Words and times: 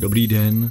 Dobrý 0.00 0.26
den, 0.26 0.70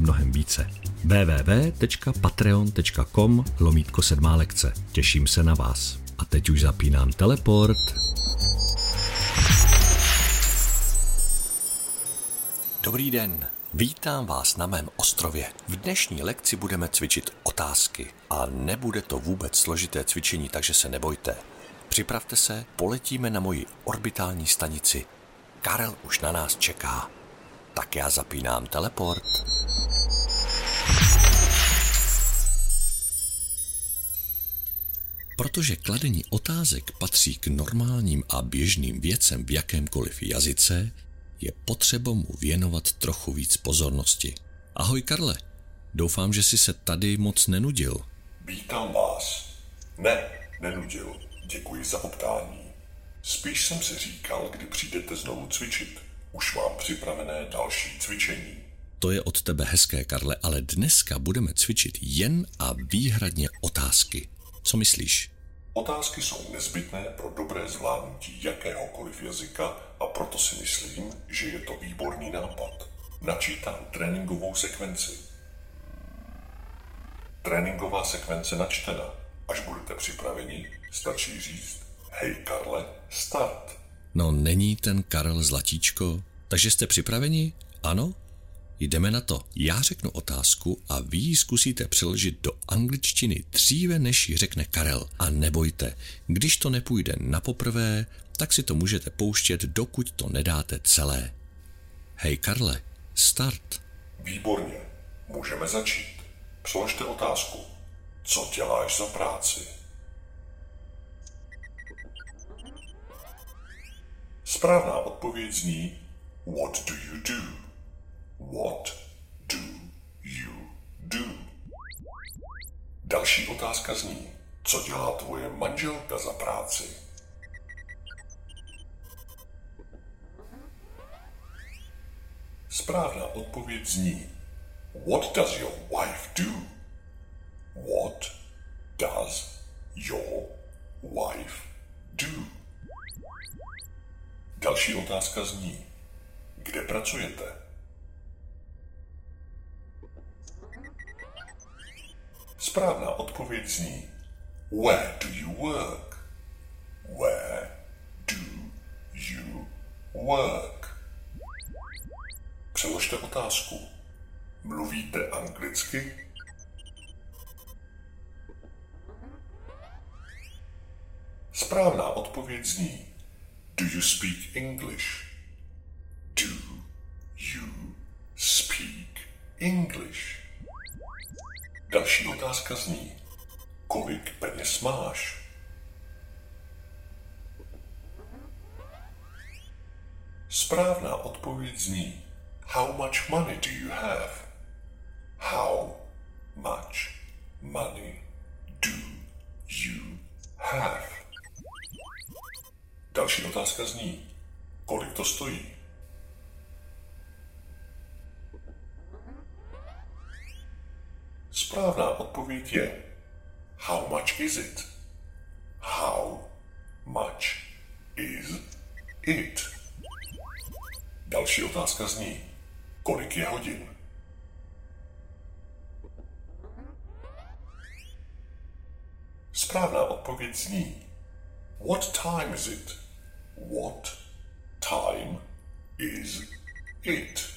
mnohem 0.00 0.32
více. 0.32 0.70
www.patreon.com 1.04 3.44
lomítko 3.60 4.02
sedmá 4.02 4.36
lekce. 4.36 4.72
Těším 4.92 5.26
se 5.26 5.42
na 5.42 5.54
vás. 5.54 5.98
A 6.18 6.24
teď 6.24 6.50
už 6.50 6.60
zapínám 6.60 7.12
teleport. 7.12 7.78
Dobrý 12.82 13.10
den. 13.10 13.48
Vítám 13.74 14.26
vás 14.26 14.56
na 14.56 14.66
mém 14.66 14.88
ostrově. 14.96 15.46
V 15.68 15.76
dnešní 15.76 16.22
lekci 16.22 16.56
budeme 16.56 16.88
cvičit 16.88 17.30
otázky. 17.42 18.06
A 18.30 18.46
nebude 18.50 19.02
to 19.02 19.18
vůbec 19.18 19.56
složité 19.56 20.04
cvičení, 20.04 20.48
takže 20.48 20.74
se 20.74 20.88
nebojte. 20.88 21.36
Připravte 21.88 22.36
se, 22.36 22.64
poletíme 22.76 23.30
na 23.30 23.40
moji 23.40 23.66
orbitální 23.84 24.46
stanici. 24.46 25.06
Karel 25.62 25.94
už 26.02 26.20
na 26.20 26.32
nás 26.32 26.56
čeká. 26.56 27.10
Tak 27.74 27.96
já 27.96 28.10
zapínám 28.10 28.66
teleport. 28.66 29.22
Protože 35.40 35.76
kladení 35.76 36.24
otázek 36.30 36.90
patří 36.98 37.36
k 37.36 37.46
normálním 37.46 38.24
a 38.28 38.42
běžným 38.42 39.00
věcem 39.00 39.44
v 39.44 39.50
jakémkoliv 39.50 40.22
jazyce, 40.22 40.90
je 41.40 41.52
potřeba 41.64 42.12
mu 42.12 42.26
věnovat 42.40 42.92
trochu 42.92 43.32
víc 43.32 43.56
pozornosti. 43.56 44.34
Ahoj 44.74 45.02
Karle, 45.02 45.36
doufám, 45.94 46.32
že 46.32 46.42
jsi 46.42 46.58
se 46.58 46.72
tady 46.72 47.16
moc 47.16 47.46
nenudil. 47.46 47.96
Vítám 48.44 48.92
vás. 48.92 49.48
Ne, 49.98 50.24
nenudil. 50.60 51.16
Děkuji 51.46 51.84
za 51.84 51.98
poptání. 51.98 52.60
Spíš 53.22 53.66
jsem 53.66 53.82
si 53.82 53.98
říkal, 53.98 54.48
kdy 54.52 54.66
přijdete 54.66 55.16
znovu 55.16 55.46
cvičit. 55.46 56.00
Už 56.32 56.56
mám 56.56 56.72
připravené 56.78 57.46
další 57.52 57.98
cvičení. 57.98 58.54
To 58.98 59.10
je 59.10 59.22
od 59.22 59.42
tebe 59.42 59.64
hezké, 59.64 60.04
Karle, 60.04 60.36
ale 60.42 60.60
dneska 60.60 61.18
budeme 61.18 61.54
cvičit 61.54 61.98
jen 62.02 62.46
a 62.58 62.74
výhradně 62.92 63.48
otázky. 63.60 64.28
Co 64.62 64.76
myslíš? 64.76 65.30
Otázky 65.72 66.22
jsou 66.22 66.52
nezbytné 66.52 67.04
pro 67.16 67.30
dobré 67.30 67.68
zvládnutí 67.68 68.44
jakéhokoliv 68.44 69.22
jazyka 69.22 69.76
a 70.00 70.06
proto 70.06 70.38
si 70.38 70.56
myslím, 70.60 71.12
že 71.28 71.48
je 71.48 71.58
to 71.58 71.76
výborný 71.80 72.30
nápad. 72.30 72.88
Načítám 73.20 73.86
tréninkovou 73.90 74.54
sekvenci. 74.54 75.12
Tréninková 77.42 78.04
sekvence 78.04 78.56
načtena. 78.56 79.04
Až 79.48 79.60
budete 79.60 79.94
připraveni, 79.94 80.70
stačí 80.90 81.40
říct 81.40 81.78
Hej 82.10 82.34
Karle, 82.34 82.84
start. 83.10 83.78
No 84.14 84.32
není 84.32 84.76
ten 84.76 85.02
Karel 85.02 85.42
Zlatíčko. 85.42 86.22
Takže 86.48 86.70
jste 86.70 86.86
připraveni? 86.86 87.52
Ano? 87.82 88.14
Jdeme 88.80 89.10
na 89.10 89.20
to. 89.20 89.42
Já 89.56 89.82
řeknu 89.82 90.10
otázku 90.10 90.82
a 90.88 91.00
vy 91.00 91.18
ji 91.18 91.36
zkusíte 91.36 91.88
přeložit 91.88 92.40
do 92.42 92.52
angličtiny 92.68 93.44
dříve, 93.50 93.98
než 93.98 94.28
ji 94.28 94.36
řekne 94.36 94.64
Karel. 94.64 95.08
A 95.18 95.30
nebojte, 95.30 95.96
když 96.26 96.56
to 96.56 96.70
nepůjde 96.70 97.14
na 97.20 97.40
poprvé, 97.40 98.06
tak 98.36 98.52
si 98.52 98.62
to 98.62 98.74
můžete 98.74 99.10
pouštět, 99.10 99.62
dokud 99.62 100.12
to 100.12 100.28
nedáte 100.28 100.80
celé. 100.84 101.34
Hej 102.14 102.36
Karle, 102.36 102.82
start. 103.14 103.82
Výborně, 104.24 104.80
můžeme 105.28 105.68
začít. 105.68 106.16
Přeložte 106.62 107.04
otázku. 107.04 107.58
Co 108.24 108.50
děláš 108.54 108.98
za 108.98 109.06
práci? 109.06 109.60
Správná 114.44 114.94
odpověď 114.94 115.52
zní 115.52 115.98
What 116.46 116.88
do 116.88 116.94
you 116.94 117.22
do? 117.28 117.69
What 118.40 118.96
do 119.46 119.58
you 120.22 120.50
do? 121.00 121.24
Další 123.04 123.46
otázka 123.46 123.94
zní 123.94 124.28
Co 124.64 124.82
dělá 124.82 125.12
tvoje 125.12 125.48
manželka 125.48 126.18
za 126.18 126.32
práci? 126.32 126.84
Správná 132.68 133.26
odpověď 133.26 133.86
zní 133.86 134.30
What 135.06 135.34
does 135.36 135.58
your 135.58 135.72
wife 135.90 136.30
do? 136.44 136.50
What 137.74 138.32
does 138.98 139.60
your 139.94 140.46
wife 141.02 141.62
do? 142.12 142.44
Další 144.58 144.94
otázka 144.94 145.44
zní 145.44 145.86
Kde 146.56 146.82
pracujete? 146.82 147.59
Správná 152.70 153.10
odpověď 153.10 153.66
zní 153.66 154.10
Where 154.84 155.14
do 155.20 155.28
you 155.28 155.52
work? 155.54 156.16
Where 157.18 157.70
do 158.26 158.36
you 159.12 159.68
work? 160.14 160.96
Přeložte 162.72 163.18
otázku. 163.18 163.88
Mluvíte 164.64 165.30
anglicky? 165.30 166.28
Správná 171.52 172.08
odpověď 172.08 172.64
zní 172.64 173.06
Do 173.76 173.84
you 173.84 174.00
speak 174.00 174.56
English? 174.56 175.24
Do 176.36 176.54
you 177.36 177.94
speak 178.36 179.20
English? 179.58 180.39
Další 181.90 182.26
otázka 182.26 182.74
zní, 182.74 183.12
kolik 183.86 184.34
peněz 184.38 184.80
máš? 184.80 185.38
Správná 190.48 191.16
odpověď 191.16 191.78
zní, 191.78 192.24
how 192.62 192.92
much 192.92 193.28
money 193.28 193.56
do 193.56 193.70
you 193.70 193.90
have? 193.90 194.30
How 195.38 195.96
much 196.56 196.96
money 197.60 198.22
do 198.80 198.90
you 199.68 200.18
have? 200.56 201.08
Další 203.12 203.44
otázka 203.44 203.84
zní, 203.84 204.30
kolik 204.84 205.12
to 205.12 205.24
stojí? 205.24 205.79
Správná 211.70 212.10
odpověď 212.10 212.72
je 212.72 213.02
How 213.78 214.08
much 214.08 214.40
is 214.40 214.56
it? 214.56 214.88
How 215.80 216.38
much 217.04 217.44
is 218.16 218.50
it? 219.22 219.60
Další 221.26 221.62
otázka 221.62 222.06
zní 222.06 222.40
Kolik 223.02 223.36
je 223.36 223.46
hodin? 223.46 223.88
Správná 229.52 230.04
odpověď 230.04 230.54
zní 230.54 231.06
What 231.88 232.22
time 232.22 232.54
is 232.54 232.66
it? 232.66 232.98
What 233.56 234.18
time 234.88 235.38
is 235.98 236.42
it? 237.02 237.50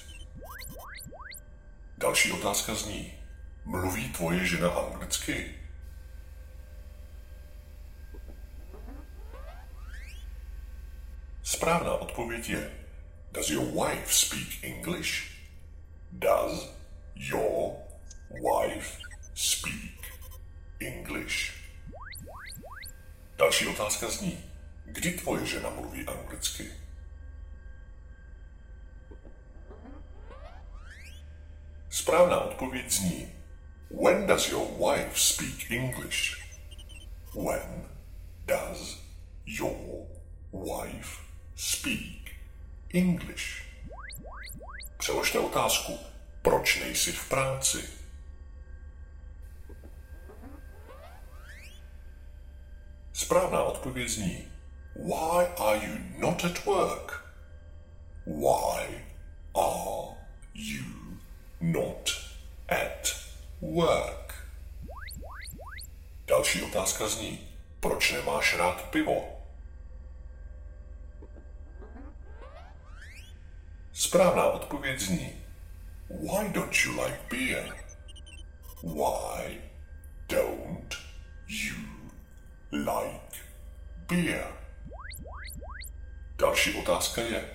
Další 1.98 2.31
otázka 2.31 2.75
zní 2.75 3.23
Mluví 3.65 4.10
tvoje 4.10 4.45
žena 4.45 4.69
anglicky? 4.69 5.56
Správná 11.44 11.94
odpověď 11.94 12.50
je 12.50 12.71
Does 13.31 13.50
your 13.50 13.65
wife 13.65 14.13
speak 14.13 14.63
English? 14.63 15.31
Does 16.12 16.69
your 17.15 17.74
wife 18.30 18.98
speak 19.33 20.12
English? 20.80 21.54
Další 23.38 23.68
otázka 23.68 24.09
zní, 24.09 24.44
kdy 24.86 25.12
tvoje 25.12 25.45
žena 25.45 25.69
mluví 25.69 26.06
anglicky? 26.07 26.71
Správná 31.89 32.39
odpověď 32.39 32.92
zní 32.92 33.43
When 33.94 34.25
does 34.25 34.50
your 34.50 34.66
wife 34.80 35.16
speak 35.16 35.69
English? 35.69 36.42
When 37.36 37.86
does 38.48 38.98
your 39.45 40.07
wife 40.51 41.22
speak 41.56 42.36
English? 42.90 43.62
Přeložte 44.98 45.40
otázku. 45.40 45.98
Proč 46.42 46.80
nejsi 46.80 47.12
v 47.12 47.30
práci? 47.30 47.90
Správná 53.13 53.63
odpověď 53.63 54.10
zní 54.10 54.48
Why 54.95 55.45
are 55.57 55.78
you 55.78 55.98
not 56.18 56.45
at 56.45 56.66
work? 56.66 57.25
Why 58.25 59.04
are 59.56 60.18
you 60.54 60.84
not 61.62 62.23
work? 63.74 64.48
Další 66.28 66.62
otázka 66.62 67.08
zní, 67.08 67.48
proč 67.80 68.12
nemáš 68.12 68.58
rád 68.58 68.81
pivo? 68.90 69.24
Správná 73.94 74.44
odpověď 74.46 75.00
zní, 75.00 75.44
why 76.10 76.50
don't 76.50 76.75
you 76.86 77.04
like 77.04 77.20
beer? 77.30 77.75
Why 78.84 79.62
don't 80.30 80.96
you 81.48 81.76
like 82.72 83.38
beer? 84.08 84.48
Další 86.36 86.74
otázka 86.74 87.22
je, 87.22 87.50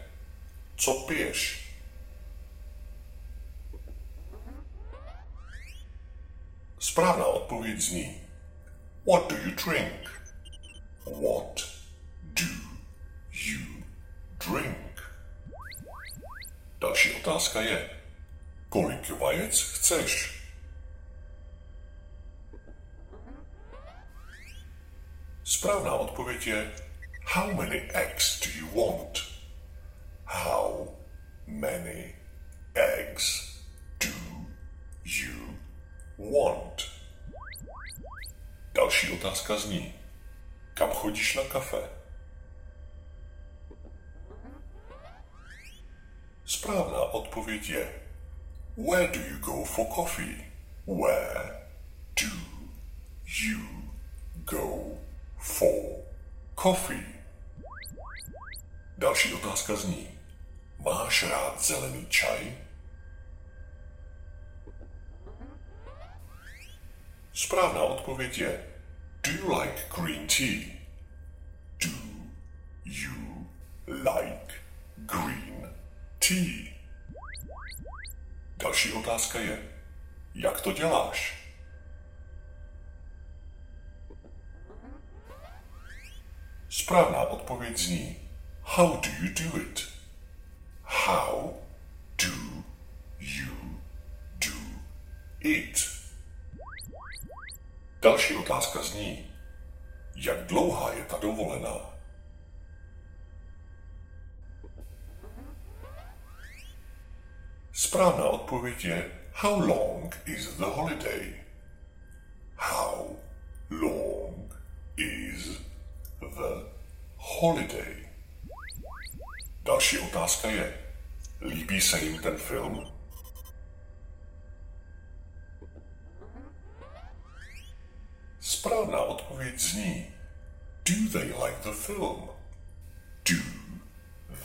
co 0.76 0.94
piješ? 0.94 1.67
Správná 6.78 7.26
odpověď 7.26 7.80
zní 7.80 8.20
What 9.06 9.30
do 9.30 9.36
you 9.36 9.50
drink? 9.64 10.22
What 11.06 11.62
do 12.22 12.44
you 13.32 13.84
drink? 14.46 15.02
Další 16.80 17.14
otázka 17.14 17.60
je 17.60 17.90
Kolik 18.68 19.10
vajec 19.10 19.60
chceš? 19.60 20.38
Správná 25.44 25.92
odpověď 25.92 26.46
je 26.46 26.72
How 27.24 27.54
many 27.54 27.90
eggs 27.94 28.40
do 28.40 28.50
you 28.58 28.66
want? 28.66 29.18
How 30.24 30.88
many 31.46 32.14
eggs 32.74 33.58
do 34.00 34.08
you 35.04 35.58
want? 36.18 36.82
Další 38.74 39.12
otázka 39.12 39.58
zní, 39.58 39.94
kam 40.74 40.90
chodíš 40.90 41.34
na 41.34 41.42
kafe? 41.42 41.88
Správná 46.44 47.00
odpověď 47.00 47.68
je 47.68 48.02
Where 48.90 49.08
do 49.08 49.20
you 49.20 49.38
go 49.38 49.64
for 49.64 49.86
coffee? 49.94 50.52
Where 50.86 51.68
do 52.20 52.36
you 53.24 53.58
go 54.34 54.98
for 55.38 56.04
coffee? 56.62 57.06
Další 58.98 59.34
otázka 59.34 59.76
zní 59.76 60.18
Máš 60.78 61.22
rád 61.22 61.62
zelený 61.62 62.06
čaj? 62.06 62.67
Správná 67.38 67.82
odpověď 67.82 68.38
je 68.38 68.64
Do 69.22 69.30
you 69.30 69.60
like 69.60 69.82
green 69.96 70.26
tea? 70.26 70.78
Do 71.80 71.88
you 72.84 73.46
like 73.86 74.54
green 74.96 75.74
tea? 76.18 76.74
Další 78.56 78.92
otázka 78.92 79.38
je 79.40 79.62
Jak 80.34 80.60
to 80.60 80.72
děláš? 80.72 81.34
Správná 86.68 87.20
odpověď 87.20 87.78
zní 87.78 88.16
How 88.62 89.00
do 89.00 89.10
you 89.22 89.50
do 89.50 89.60
it? 89.60 89.88
How 90.82 91.54
do 92.16 92.64
you 93.18 93.80
do 94.38 94.56
it? 95.40 95.87
Další 98.00 98.36
otázka 98.36 98.82
zní, 98.82 99.30
jak 100.14 100.46
dlouhá 100.46 100.92
je 100.92 101.04
ta 101.04 101.18
dovolená? 101.18 101.98
Správná 107.72 108.24
odpověď 108.24 108.84
je 108.84 109.10
How 109.32 109.60
long 109.60 110.18
is 110.26 110.48
the 110.48 110.64
holiday? 110.64 111.34
How 112.56 113.16
long 113.70 114.54
is 114.96 115.60
the 116.20 116.64
holiday? 117.16 118.08
Další 119.62 119.98
otázka 119.98 120.48
je, 120.48 120.78
líbí 121.40 121.80
se 121.80 122.00
jim 122.00 122.18
ten 122.18 122.36
film? 122.36 122.97
Správná 128.58 129.00
odpověď 129.00 129.60
zní 129.60 130.06
Do 130.88 130.94
they 131.12 131.32
like 131.44 131.58
the 131.64 131.70
film? 131.70 132.28
Do 133.24 133.36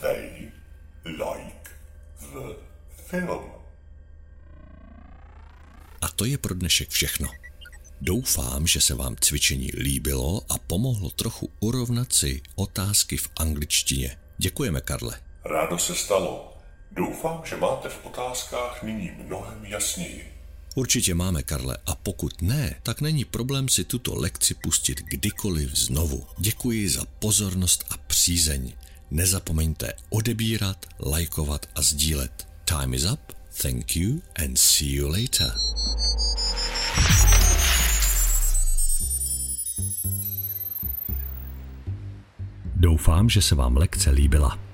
they 0.00 0.52
like 1.06 1.70
the 2.20 2.54
film? 3.06 3.44
A 6.00 6.08
to 6.08 6.24
je 6.24 6.38
pro 6.38 6.54
dnešek 6.54 6.88
všechno. 6.90 7.28
Doufám, 8.00 8.66
že 8.66 8.80
se 8.80 8.94
vám 8.94 9.16
cvičení 9.16 9.70
líbilo 9.76 10.42
a 10.48 10.58
pomohlo 10.58 11.10
trochu 11.10 11.52
urovnat 11.60 12.12
si 12.12 12.42
otázky 12.54 13.16
v 13.16 13.30
angličtině. 13.40 14.18
Děkujeme, 14.38 14.80
Karle. 14.80 15.20
Rádo 15.44 15.78
se 15.78 15.94
stalo. 15.94 16.58
Doufám, 16.92 17.42
že 17.44 17.56
máte 17.56 17.88
v 17.88 18.06
otázkách 18.06 18.82
nyní 18.82 19.10
mnohem 19.10 19.64
jasněji. 19.64 20.33
Určitě 20.74 21.14
máme, 21.14 21.42
Karle, 21.42 21.78
a 21.86 21.94
pokud 21.94 22.42
ne, 22.42 22.74
tak 22.82 23.00
není 23.00 23.24
problém 23.24 23.68
si 23.68 23.84
tuto 23.84 24.14
lekci 24.14 24.54
pustit 24.54 25.00
kdykoliv 25.00 25.76
znovu. 25.76 26.26
Děkuji 26.38 26.88
za 26.88 27.04
pozornost 27.18 27.84
a 27.90 27.96
přízeň. 27.96 28.72
Nezapomeňte 29.10 29.92
odebírat, 30.10 30.86
lajkovat 31.00 31.66
a 31.74 31.82
sdílet. 31.82 32.48
Time 32.64 32.94
is 32.94 33.04
up, 33.04 33.20
thank 33.62 33.96
you 33.96 34.20
and 34.44 34.58
see 34.58 34.94
you 34.94 35.08
later. 35.08 35.52
Doufám, 42.76 43.30
že 43.30 43.42
se 43.42 43.54
vám 43.54 43.76
lekce 43.76 44.10
líbila. 44.10 44.73